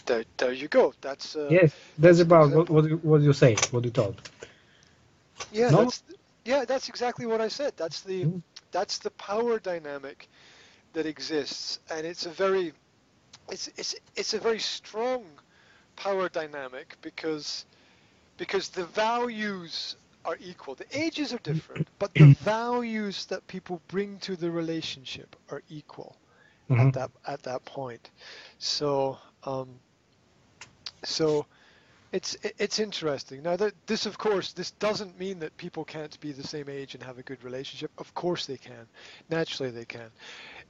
There, 0.06 0.24
there 0.38 0.54
you 0.54 0.68
go. 0.68 0.94
That's 1.02 1.36
uh, 1.36 1.48
yes. 1.52 1.74
That's, 1.98 2.20
about 2.20 2.52
what, 2.52 2.70
what 2.70 3.04
what 3.04 3.22
you 3.22 3.34
say. 3.34 3.56
What 3.72 3.84
you 3.86 3.92
told. 3.92 4.22
Yeah, 5.52 5.70
no? 5.70 5.84
that's 5.84 6.04
yeah, 6.46 6.66
that's 6.66 6.90
exactly 6.90 7.26
what 7.26 7.42
I 7.42 7.50
said. 7.50 7.74
That's 7.78 8.02
the 8.02 8.26
mm. 8.26 8.42
that's 8.72 9.00
the 9.00 9.12
power 9.12 9.60
dynamic 9.60 10.30
that 10.94 11.06
exists, 11.06 11.80
and 11.92 12.06
it's 12.06 12.26
a 12.26 12.30
very 12.30 12.74
it's 13.50 13.70
it's 13.78 13.96
it's 14.16 14.34
a 14.34 14.40
very 14.40 14.60
strong 14.60 15.26
power 15.96 16.30
dynamic 16.30 16.96
because 17.02 17.66
because 18.38 18.70
the 18.70 18.86
values 18.86 19.96
are 20.28 20.38
equal. 20.42 20.76
The 20.76 20.86
ages 20.92 21.34
are 21.34 21.40
different, 21.40 21.88
but 22.00 22.14
the 22.14 22.34
values 22.42 23.26
that 23.28 23.48
people 23.48 23.82
bring 23.88 24.20
to 24.20 24.36
the 24.36 24.52
relationship 24.52 25.36
are 25.50 25.64
equal 25.70 26.18
mm-hmm. 26.70 26.88
at 26.88 26.94
that 26.94 27.12
at 27.26 27.44
that 27.44 27.66
point. 27.66 28.12
So 28.60 29.18
um, 29.44 29.70
so 31.04 31.46
it's 32.12 32.38
it's 32.60 32.80
interesting. 32.80 33.42
Now 33.42 33.56
that 33.56 33.74
this 33.88 34.06
of 34.06 34.18
course 34.18 34.54
this 34.54 34.72
doesn't 34.72 35.18
mean 35.20 35.40
that 35.40 35.56
people 35.58 35.84
can't 35.86 36.20
be 36.20 36.32
the 36.32 36.46
same 36.46 36.70
age 36.70 36.94
and 36.94 37.04
have 37.04 37.18
a 37.18 37.24
good 37.24 37.44
relationship. 37.44 37.92
Of 37.98 38.14
course 38.14 38.46
they 38.46 38.58
can. 38.58 38.88
Naturally 39.30 39.72
they 39.72 39.86
can. 39.86 40.12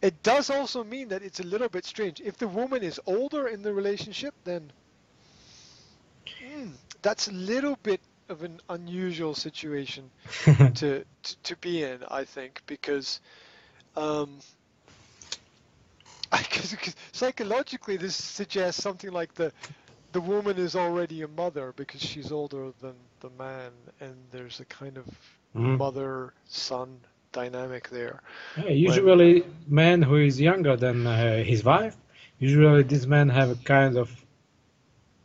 It 0.02 0.22
does 0.22 0.52
also 0.52 0.84
mean 0.84 1.08
that 1.10 1.24
it's 1.24 1.40
a 1.40 1.44
little 1.44 1.70
bit 1.70 1.84
strange. 1.84 2.22
If 2.22 2.38
the 2.38 2.48
woman 2.48 2.84
is 2.84 3.00
older 3.08 3.48
in 3.48 3.64
the 3.64 3.74
relationship, 3.74 4.36
then 4.44 4.72
mm, 6.44 6.72
that's 7.02 7.28
a 7.28 7.32
little 7.32 7.78
bit 7.82 8.00
of 8.30 8.44
an 8.44 8.60
unusual 8.70 9.34
situation 9.34 10.10
to, 10.46 11.04
to, 11.24 11.38
to 11.44 11.56
be 11.58 11.84
in, 11.84 12.00
I 12.10 12.24
think, 12.24 12.62
because 12.68 13.20
um, 13.96 14.40
I, 16.32 16.44
cause, 16.44 16.76
cause 16.76 16.96
psychologically 17.12 17.98
this 17.98 18.16
suggests 18.16 18.82
something 18.82 19.12
like 19.12 19.34
the 19.34 19.52
the 20.14 20.22
woman 20.22 20.58
is 20.58 20.76
already 20.76 21.22
a 21.22 21.28
mother 21.28 21.74
because 21.76 22.02
she's 22.02 22.32
older 22.32 22.72
than 22.82 22.96
the 23.20 23.30
man, 23.38 23.72
and 24.00 24.16
there's 24.32 24.60
a 24.60 24.66
kind 24.66 24.98
of 24.98 25.06
mm. 25.56 25.78
mother 25.78 26.34
son 26.46 26.98
dynamic 27.34 27.90
there. 27.90 28.22
Yeah, 28.58 28.70
usually, 28.70 29.42
when, 29.42 29.56
man 29.68 30.02
who 30.02 30.16
is 30.16 30.40
younger 30.40 30.76
than 30.78 31.06
uh, 31.06 31.44
his 31.44 31.64
wife, 31.64 31.96
usually 32.40 32.84
these 32.84 33.06
men 33.06 33.30
have 33.30 33.50
a 33.50 33.56
kind 33.56 33.98
of 33.98 34.10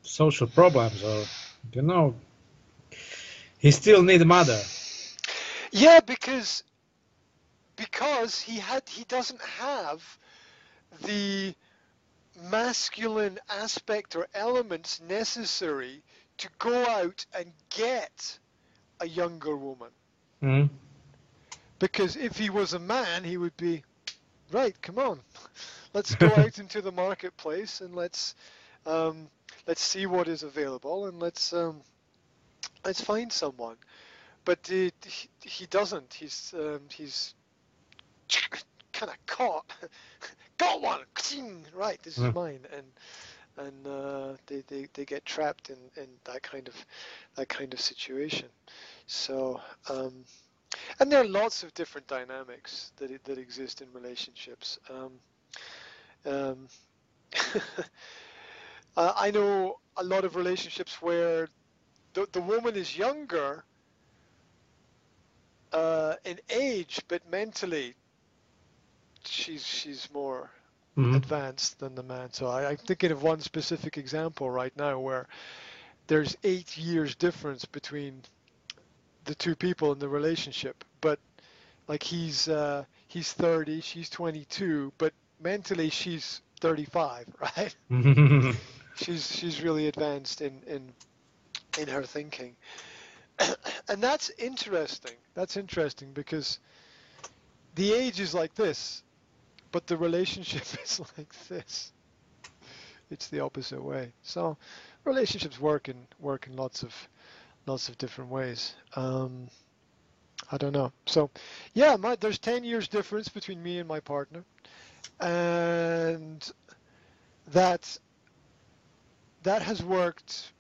social 0.03 0.49
problems 0.49 1.03
or 1.05 1.25
you 1.73 1.83
know 1.83 2.15
he 3.63 3.73
still 3.73 4.03
need 4.03 4.23
a 4.23 4.27
mother. 4.27 4.63
Yeah, 5.73 6.01
because 6.01 6.65
because 7.77 8.41
he 8.41 8.59
had 8.59 8.89
he 8.89 9.05
doesn't 9.05 9.43
have 9.43 10.19
the 11.05 11.55
masculine 12.51 13.39
aspect 13.49 14.17
or 14.17 14.29
elements 14.35 15.01
necessary 15.01 16.03
to 16.39 16.49
go 16.59 16.87
out 16.87 17.27
and 17.35 17.53
get 17.71 18.39
a 19.01 19.09
younger 19.09 19.57
woman. 19.57 19.91
hmm 20.43 20.65
Because 21.81 22.17
if 22.17 22.39
he 22.39 22.51
was 22.51 22.75
a 22.75 22.81
man, 22.81 23.25
he 23.25 23.37
would 23.39 23.57
be, 23.57 23.85
right, 24.53 24.81
come 24.83 24.99
on, 24.99 25.21
let's 25.95 26.15
go 26.17 26.37
out 26.37 26.59
into 26.59 26.83
the 26.83 26.93
marketplace 26.93 27.81
and 27.81 27.95
let's 27.95 28.35
um, 28.87 29.31
let's 29.67 29.83
see 29.83 30.07
what 30.07 30.29
is 30.29 30.43
available 30.45 31.07
and 31.07 31.21
let's 31.21 31.53
um, 31.53 31.83
let's 32.85 33.01
find 33.01 33.33
someone. 33.33 33.77
But 34.45 34.67
he, 34.69 34.93
he 35.43 35.67
doesn't. 35.67 36.15
He's 36.15 36.55
um, 36.59 36.83
he's 36.91 37.35
kind 38.93 39.11
of 39.11 39.27
caught. 39.27 39.65
Got 40.59 40.81
one. 40.83 41.01
Right, 41.75 42.01
this 42.03 42.21
is 42.21 42.31
Hmm. 42.31 42.33
mine. 42.33 42.67
And 42.75 42.87
and 43.57 43.87
uh, 43.87 44.35
they, 44.47 44.63
they, 44.67 44.87
they 44.95 45.05
get 45.05 45.25
trapped 45.25 45.71
in, 45.71 45.77
in 45.97 46.09
that 46.25 46.43
kind 46.43 46.69
of 46.69 46.87
that 47.37 47.49
kind 47.49 47.73
of 47.73 47.81
situation. 47.81 48.49
So 49.07 49.61
um, 49.89 50.25
and 51.01 51.11
there 51.11 51.21
are 51.21 51.27
lots 51.29 51.63
of 51.63 51.75
different 51.75 52.07
dynamics 52.07 52.93
that 52.97 53.25
that 53.25 53.39
exist 53.39 53.83
in 53.83 53.93
relationships. 53.93 54.79
Um, 54.91 55.21
um, 56.27 56.69
I 58.97 59.31
know 59.31 59.77
a 59.97 60.05
lot 60.05 60.25
of 60.25 60.37
relationships 60.37 61.01
where 61.03 61.49
the 62.15 62.27
the 62.33 62.41
woman 62.41 62.77
is 62.77 62.97
younger 62.97 63.65
uh, 65.73 66.15
in 66.25 66.39
age, 66.51 67.01
but 67.09 67.27
mentally 67.29 67.95
she's 69.25 69.67
she's 69.67 70.11
more 70.13 70.51
hmm 70.97 71.15
advanced 71.15 71.79
than 71.79 71.95
the 71.95 72.03
man. 72.03 72.33
So 72.33 72.47
I, 72.47 72.71
I'm 72.71 72.77
thinking 72.77 73.11
of 73.13 73.23
one 73.23 73.41
specific 73.41 73.97
example 73.99 74.51
right 74.51 74.75
now 74.77 74.99
where 75.01 75.27
there's 76.09 76.37
eight 76.45 76.77
years 76.77 77.15
difference 77.17 77.65
between 77.67 78.23
the 79.25 79.35
two 79.35 79.55
people 79.57 79.93
in 79.93 79.99
the 79.99 80.09
relationship, 80.09 80.85
but 81.01 81.19
like 81.89 82.03
he's 82.03 82.49
uh, 82.49 82.85
he's 83.09 83.33
30, 83.33 83.81
she's 83.81 84.09
22, 84.11 84.93
but 84.99 85.13
mentally 85.41 85.91
she's 85.91 86.43
35, 86.61 87.29
right? 87.41 87.77
she's 88.95 89.31
she's 89.35 89.63
really 89.63 89.87
advanced 89.89 90.41
in 90.41 90.63
in 90.65 90.95
in 91.79 91.89
her 91.89 92.03
thinking, 92.03 92.57
and 93.89 94.03
that's 94.03 94.31
interesting. 94.39 95.17
That's 95.35 95.57
interesting 95.57 96.13
because 96.13 96.59
the 97.75 97.93
age 97.93 98.21
is 98.21 98.35
like 98.35 98.55
this, 98.55 99.03
but 99.71 99.87
the 99.87 99.97
relationship 99.97 100.63
is 100.85 101.01
like 101.17 101.33
this. 101.49 101.93
It's 103.11 103.29
the 103.29 103.41
opposite 103.41 103.83
way. 103.83 104.13
So 104.23 104.57
relationships 105.05 105.61
work 105.61 105.89
in 105.89 106.07
work 106.19 106.47
in 106.47 106.57
lots 106.57 106.83
of 106.83 106.95
lots 107.67 107.89
of 107.89 107.99
different 107.99 108.31
ways. 108.31 108.75
Um, 108.97 109.49
I 110.51 110.57
don't 110.57 110.73
know. 110.73 110.93
So 111.07 111.31
yeah, 111.75 111.97
my, 111.97 112.17
there's 112.17 112.39
10 112.39 112.65
years 112.65 112.89
difference 112.89 113.29
between 113.29 113.63
me 113.63 113.79
and 113.79 113.89
my 113.89 114.01
partner, 114.01 114.45
and 115.21 116.51
that 117.49 117.99
that 119.43 119.63
has 119.63 119.83
worked 119.83 120.53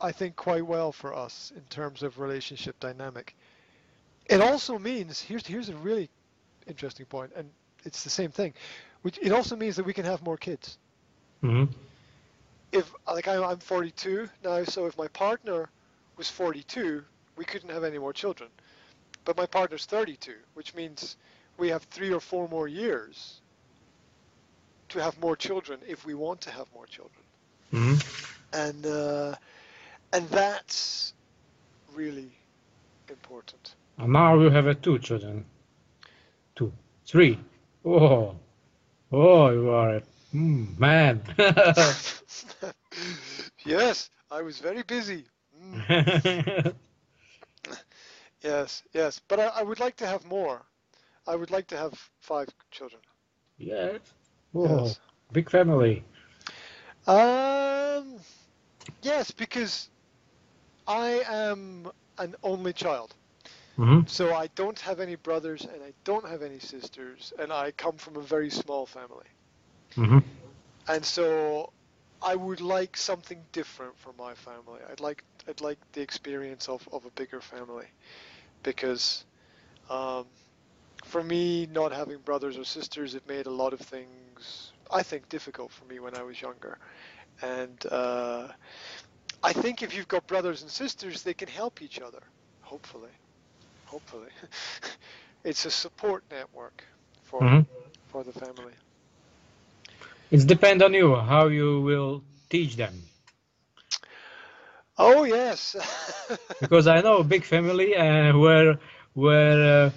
I 0.00 0.12
think 0.12 0.36
quite 0.36 0.66
well 0.66 0.92
for 0.92 1.14
us 1.14 1.52
in 1.56 1.62
terms 1.64 2.02
of 2.02 2.18
relationship 2.18 2.78
dynamic. 2.80 3.34
It 4.28 4.40
also 4.40 4.78
means 4.78 5.20
here's 5.20 5.46
here's 5.46 5.68
a 5.68 5.76
really 5.76 6.10
interesting 6.66 7.06
point, 7.06 7.32
and 7.36 7.50
it's 7.84 8.04
the 8.04 8.10
same 8.10 8.30
thing. 8.30 8.54
Which 9.02 9.18
it 9.22 9.32
also 9.32 9.56
means 9.56 9.76
that 9.76 9.86
we 9.86 9.94
can 9.94 10.04
have 10.04 10.22
more 10.22 10.36
kids. 10.36 10.78
hmm 11.40 11.64
If 12.72 12.92
like 13.06 13.28
I, 13.28 13.42
I'm 13.42 13.58
42 13.58 14.28
now, 14.44 14.64
so 14.64 14.86
if 14.86 14.98
my 14.98 15.08
partner 15.08 15.70
was 16.16 16.28
42, 16.30 17.04
we 17.36 17.44
couldn't 17.44 17.70
have 17.70 17.84
any 17.84 17.98
more 17.98 18.12
children. 18.12 18.50
But 19.24 19.36
my 19.36 19.46
partner's 19.46 19.86
32, 19.86 20.34
which 20.54 20.74
means 20.74 21.16
we 21.58 21.68
have 21.70 21.82
three 21.84 22.12
or 22.12 22.20
four 22.20 22.48
more 22.48 22.68
years 22.68 23.40
to 24.90 25.02
have 25.02 25.18
more 25.20 25.36
children 25.36 25.80
if 25.86 26.04
we 26.04 26.14
want 26.14 26.40
to 26.42 26.50
have 26.50 26.66
more 26.74 26.86
children. 26.86 27.24
hmm 27.70 27.94
and 28.52 28.86
uh, 28.86 29.34
and 30.16 30.28
that's 30.30 31.12
really 31.94 32.30
important. 33.10 33.74
And 33.98 34.12
now 34.14 34.38
you 34.40 34.48
have 34.50 34.80
two 34.80 34.98
children. 34.98 35.44
Two, 36.56 36.72
three. 37.06 37.38
Oh, 37.84 38.34
oh, 39.12 39.50
you 39.50 39.70
are 39.70 39.96
a 39.96 40.02
mm, 40.34 40.78
man. 40.78 41.22
yes, 43.64 44.10
I 44.30 44.42
was 44.42 44.58
very 44.58 44.82
busy. 44.82 45.24
Mm, 45.60 45.84
yes, 48.42 48.82
yes, 48.92 49.20
but 49.28 49.40
I, 49.40 49.46
I 49.48 49.62
would 49.62 49.80
like 49.80 49.96
to 49.96 50.06
have 50.06 50.24
more. 50.26 50.62
I 51.26 51.36
would 51.36 51.50
like 51.50 51.66
to 51.68 51.76
have 51.76 51.92
five 52.20 52.48
children. 52.70 53.02
yes. 53.58 54.00
Oh, 54.54 54.62
Yes. 54.62 54.98
big 55.32 55.50
family. 55.50 56.04
Um, 57.06 58.18
yes, 59.02 59.30
because 59.30 59.88
I 60.86 61.22
am 61.26 61.90
an 62.18 62.34
only 62.42 62.72
child. 62.72 63.14
hmm 63.76 64.00
So 64.06 64.34
I 64.34 64.48
don't 64.48 64.78
have 64.80 65.00
any 65.00 65.16
brothers 65.16 65.64
and 65.64 65.82
I 65.82 65.94
don't 66.04 66.26
have 66.26 66.42
any 66.42 66.58
sisters, 66.58 67.32
and 67.38 67.52
I 67.52 67.72
come 67.72 67.96
from 67.98 68.16
a 68.16 68.22
very 68.22 68.50
small 68.50 68.86
family. 68.86 69.26
hmm 69.96 70.18
and 70.88 71.04
so 71.04 71.72
I 72.22 72.34
would 72.36 72.60
like 72.60 72.96
something 72.96 73.44
different 73.52 73.96
for 73.98 74.12
my 74.18 74.34
family. 74.34 74.80
I'd 74.90 75.00
like 75.00 75.22
I'd 75.48 75.60
like 75.60 75.78
the 75.92 76.02
experience 76.02 76.68
of, 76.68 76.88
of 76.92 77.04
a 77.04 77.10
bigger 77.10 77.40
family, 77.40 77.86
because 78.62 79.24
um, 79.90 80.26
for 81.04 81.22
me, 81.22 81.66
not 81.66 81.92
having 81.92 82.18
brothers 82.18 82.56
or 82.58 82.64
sisters, 82.64 83.14
it 83.14 83.26
made 83.28 83.46
a 83.46 83.50
lot 83.50 83.72
of 83.72 83.80
things 83.80 84.72
I 84.90 85.02
think 85.02 85.28
difficult 85.28 85.72
for 85.72 85.84
me 85.84 85.98
when 86.00 86.14
I 86.16 86.22
was 86.22 86.40
younger, 86.40 86.78
and 87.42 87.78
uh, 87.90 88.48
I 89.46 89.54
think 89.54 89.82
if 89.82 89.94
you've 89.94 90.08
got 90.08 90.28
brothers 90.28 90.62
and 90.62 90.70
sisters, 90.72 91.22
they 91.22 91.34
can 91.34 91.48
help 91.48 91.82
each 91.82 92.00
other. 92.00 92.22
Hopefully, 92.62 93.12
hopefully, 93.84 94.30
it's 95.44 95.66
a 95.66 95.70
support 95.70 96.24
network 96.30 96.84
for 97.22 97.54
hmm 97.54 97.62
for 98.08 98.24
the 98.24 98.32
family. 98.32 98.74
It 100.30 100.46
depends 100.46 100.82
on 100.84 100.94
you 100.94 101.16
how 101.16 101.48
you 101.48 101.80
will 101.82 102.24
teach 102.50 102.76
them. 102.76 103.02
Oh 104.98 105.24
yes. 105.24 105.76
Because 106.60 106.88
I 106.88 107.00
know 107.02 107.18
a 107.18 107.24
big 107.24 107.44
family 107.44 107.96
uh, 107.96 108.36
where 108.38 108.78
where 109.14 109.86
uh, 109.86 109.90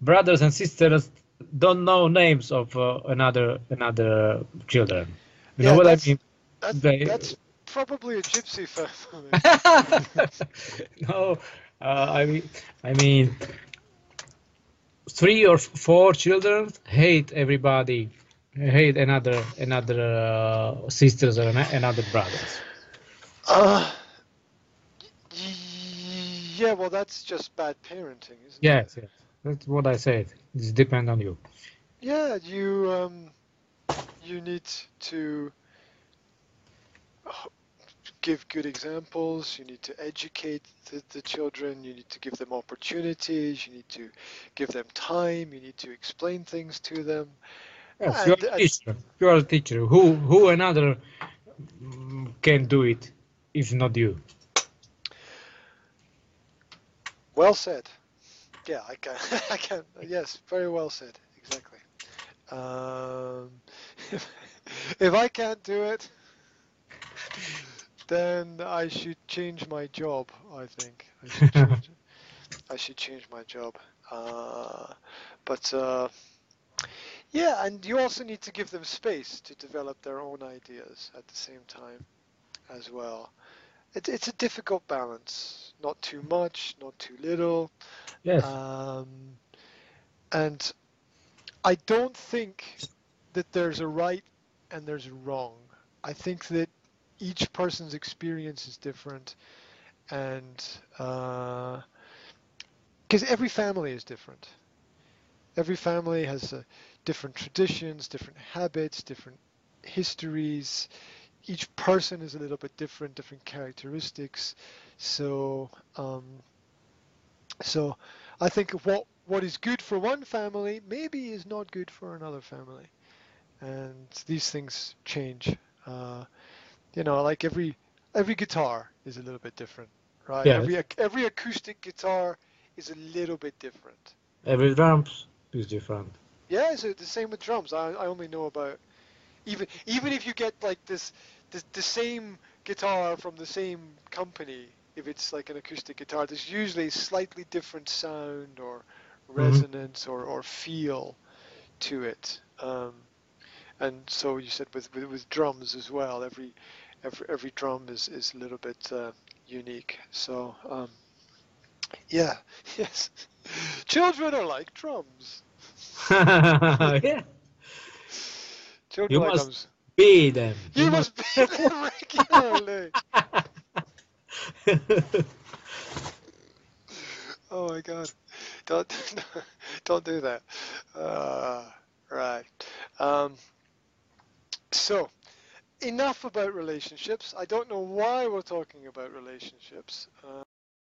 brothers 0.00 0.42
and 0.42 0.52
sisters 0.54 1.10
don't 1.58 1.84
know 1.84 2.08
names 2.08 2.52
of 2.52 2.76
uh, 2.76 3.00
another 3.08 3.58
another 3.70 4.44
children. 4.68 5.18
You 5.56 5.64
Yeah, 5.64 5.72
know 5.72 5.74
what 5.74 5.88
I 5.88 5.96
mean? 6.06 6.18
That's, 6.60 6.84
They- 6.84 7.04
that's 7.04 7.36
probably 7.72 8.18
a 8.18 8.22
gypsy 8.22 8.68
family. 8.68 9.30
no, 11.08 11.38
uh, 11.80 12.06
I 12.10 12.26
mean, 12.26 12.48
I 12.84 12.92
mean, 12.92 13.34
three 15.10 15.46
or 15.46 15.58
four 15.58 16.12
children 16.12 16.70
hate 16.86 17.32
everybody, 17.32 18.10
hate 18.54 18.96
another 18.96 19.42
another 19.58 20.00
uh, 20.00 20.88
sisters 20.88 21.38
or 21.38 21.48
another 21.48 22.02
brothers. 22.12 22.60
uh, 23.48 23.90
yeah, 26.56 26.74
well, 26.74 26.90
that's 26.90 27.24
just 27.24 27.56
bad 27.56 27.76
parenting, 27.82 28.38
isn't 28.46 28.62
it? 28.62 28.68
Yes, 28.70 28.96
yes, 29.00 29.10
that's 29.42 29.66
what 29.66 29.86
I 29.86 29.96
said. 29.96 30.26
It 30.54 30.74
depends 30.74 31.10
on 31.10 31.20
you. 31.20 31.38
Yeah, 32.00 32.36
you 32.42 32.92
um, 32.92 33.30
you 34.22 34.40
need 34.40 34.68
to 35.00 35.52
give 38.22 38.48
good 38.48 38.66
examples. 38.66 39.58
You 39.58 39.64
need 39.66 39.82
to 39.82 39.94
educate 40.02 40.62
the, 40.90 41.02
the 41.10 41.22
children. 41.22 41.84
You 41.84 41.94
need 41.94 42.08
to 42.10 42.20
give 42.20 42.34
them 42.34 42.52
opportunities. 42.52 43.66
You 43.66 43.74
need 43.74 43.88
to 43.90 44.08
give 44.54 44.68
them 44.68 44.86
time. 44.94 45.52
You 45.52 45.60
need 45.60 45.76
to 45.78 45.92
explain 45.92 46.44
things 46.44 46.80
to 46.80 47.02
them. 47.02 47.28
Yes, 48.00 48.26
you, 48.26 48.32
are 48.32 48.36
a 48.36 48.50
and- 48.52 48.58
teacher. 48.58 48.96
You 49.20 49.28
are 49.28 49.36
a 49.36 49.42
teacher. 49.42 49.86
Who 49.86 50.14
who 50.14 50.48
another 50.48 50.96
mm, 51.82 52.32
can 52.40 52.64
do 52.66 52.82
it 52.82 53.10
if 53.54 53.72
not 53.72 53.96
you? 53.96 54.18
Well 57.34 57.54
said. 57.54 57.88
Yeah, 58.66 58.80
I 58.88 58.94
can. 58.96 59.16
I 59.50 59.56
can. 59.56 59.82
Yes, 60.06 60.38
very 60.48 60.68
well 60.68 60.90
said. 60.90 61.18
Exactly. 61.36 61.78
Um, 62.50 63.50
if 65.00 65.14
I 65.14 65.28
can't 65.28 65.62
do 65.62 65.82
it, 65.84 66.10
then 68.08 68.60
I 68.60 68.88
should 68.88 69.16
change 69.28 69.68
my 69.68 69.86
job. 69.88 70.30
I 70.54 70.66
think 70.66 71.06
I 71.22 71.28
should 71.28 71.52
change, 71.52 71.90
I 72.70 72.76
should 72.76 72.96
change 72.96 73.28
my 73.30 73.42
job. 73.44 73.76
Uh, 74.10 74.92
but 75.44 75.72
uh, 75.74 76.08
yeah, 77.32 77.64
and 77.64 77.84
you 77.84 77.98
also 77.98 78.24
need 78.24 78.42
to 78.42 78.52
give 78.52 78.70
them 78.70 78.84
space 78.84 79.40
to 79.40 79.54
develop 79.54 80.00
their 80.02 80.20
own 80.20 80.42
ideas 80.42 81.10
at 81.16 81.26
the 81.26 81.34
same 81.34 81.60
time 81.66 82.04
as 82.70 82.90
well. 82.90 83.32
It's 83.94 84.08
it's 84.08 84.28
a 84.28 84.32
difficult 84.32 84.86
balance. 84.88 85.74
Not 85.82 86.00
too 86.02 86.22
much, 86.30 86.76
not 86.80 86.98
too 86.98 87.16
little. 87.20 87.70
Yes. 88.22 88.44
Um, 88.44 89.08
and 90.32 90.72
I 91.64 91.74
don't 91.86 92.16
think 92.16 92.64
that 93.34 93.50
there's 93.52 93.80
a 93.80 93.86
right 93.86 94.24
and 94.70 94.86
there's 94.86 95.06
a 95.06 95.12
wrong. 95.12 95.54
I 96.04 96.12
think 96.12 96.46
that 96.46 96.68
each 97.22 97.52
person's 97.54 97.94
experience 97.94 98.68
is 98.68 98.78
different, 98.78 99.36
and 100.10 100.64
because 103.08 103.22
every 103.28 103.48
family 103.48 103.92
is 103.92 104.04
different. 104.04 104.48
Every 105.56 105.76
family 105.76 106.24
has 106.26 106.52
uh, 106.52 106.62
different 107.04 107.36
traditions, 107.36 108.08
different 108.08 108.38
habits, 108.38 109.02
different 109.02 109.40
histories. 109.82 110.88
Each 111.46 111.74
person 111.76 112.22
is 112.22 112.34
a 112.34 112.38
little 112.38 112.58
bit 112.58 112.76
different, 112.76 113.14
different 113.16 113.44
characteristics. 113.44 114.54
So, 114.98 115.70
um, 115.96 116.42
so 117.62 117.96
I 118.40 118.48
think 118.50 118.72
what 118.86 119.06
what 119.26 119.44
is 119.44 119.56
good 119.58 119.82
for 119.82 119.98
one 119.98 120.24
family 120.24 120.80
maybe 120.88 121.32
is 121.32 121.46
not 121.46 121.70
good 121.72 121.90
for 121.90 122.14
another 122.16 122.40
family, 122.42 122.90
and 123.60 124.08
these 124.26 124.50
things 124.50 124.96
change. 125.04 125.56
Uh, 125.86 126.24
you 126.94 127.04
know, 127.04 127.22
like 127.22 127.44
every 127.44 127.76
every 128.14 128.34
guitar 128.34 128.90
is 129.04 129.16
a 129.16 129.22
little 129.22 129.38
bit 129.38 129.56
different, 129.56 129.90
right? 130.28 130.46
Yes. 130.46 130.62
Every 130.62 130.84
every 130.98 131.24
acoustic 131.26 131.80
guitar 131.80 132.38
is 132.76 132.90
a 132.90 132.94
little 132.96 133.36
bit 133.36 133.58
different. 133.58 134.14
Every 134.46 134.74
drums 134.74 135.26
is 135.52 135.66
different. 135.66 136.12
Yeah, 136.48 136.74
so 136.74 136.92
the 136.92 137.04
same 137.04 137.30
with 137.30 137.40
drums. 137.40 137.72
I, 137.72 137.92
I 137.92 138.06
only 138.06 138.28
know 138.28 138.44
about 138.46 138.78
even 139.46 139.66
even 139.86 140.12
if 140.12 140.26
you 140.26 140.34
get 140.34 140.54
like 140.62 140.84
this, 140.86 141.12
this 141.50 141.64
the 141.72 141.82
same 141.82 142.38
guitar 142.64 143.16
from 143.16 143.36
the 143.36 143.46
same 143.46 143.80
company, 144.10 144.66
if 144.96 145.08
it's 145.08 145.32
like 145.32 145.50
an 145.50 145.56
acoustic 145.56 145.96
guitar, 145.96 146.26
there's 146.26 146.50
usually 146.50 146.90
slightly 146.90 147.44
different 147.50 147.88
sound 147.88 148.60
or 148.60 148.82
resonance 149.28 150.06
or, 150.06 150.24
or 150.24 150.42
feel 150.42 151.16
to 151.80 152.04
it. 152.04 152.40
Um, 152.60 152.92
and 153.80 153.98
so 154.08 154.36
you 154.36 154.50
said 154.50 154.68
with, 154.74 154.94
with 154.94 155.04
with 155.04 155.28
drums 155.30 155.74
as 155.74 155.90
well. 155.90 156.22
Every 156.22 156.52
every 157.04 157.26
every 157.28 157.52
drum 157.54 157.86
is 157.88 158.08
is 158.08 158.32
a 158.34 158.38
little 158.38 158.58
bit 158.58 158.90
uh, 158.92 159.12
unique. 159.46 159.98
So 160.10 160.54
um, 160.68 160.88
yeah, 162.08 162.36
yes, 162.76 163.10
children 163.86 164.34
are 164.34 164.44
like 164.46 164.72
drums. 164.74 165.42
yeah. 166.10 167.22
Children 168.90 169.08
You 169.10 169.20
like 169.20 169.32
must 169.32 169.44
drums. 169.44 169.66
Be 169.96 170.30
them. 170.30 170.56
You 170.74 170.90
must 170.90 171.14
be 171.16 171.44
them 171.44 171.90
regularly. 172.02 172.92
Oh 177.50 177.68
my 177.68 177.80
god. 177.82 178.10
Don't 178.64 179.24
don't 179.84 180.04
do 180.04 180.20
that. 180.22 180.42
Uh, 180.94 181.64
right. 182.10 182.44
Um, 182.98 183.34
so 184.70 185.10
enough 185.82 186.24
about 186.24 186.54
relationships. 186.54 187.34
I 187.38 187.44
don't 187.44 187.68
know 187.68 187.80
why 187.80 188.26
we're 188.26 188.42
talking 188.42 188.86
about 188.86 189.12
relationships. 189.12 190.08
Uh, 190.24 190.42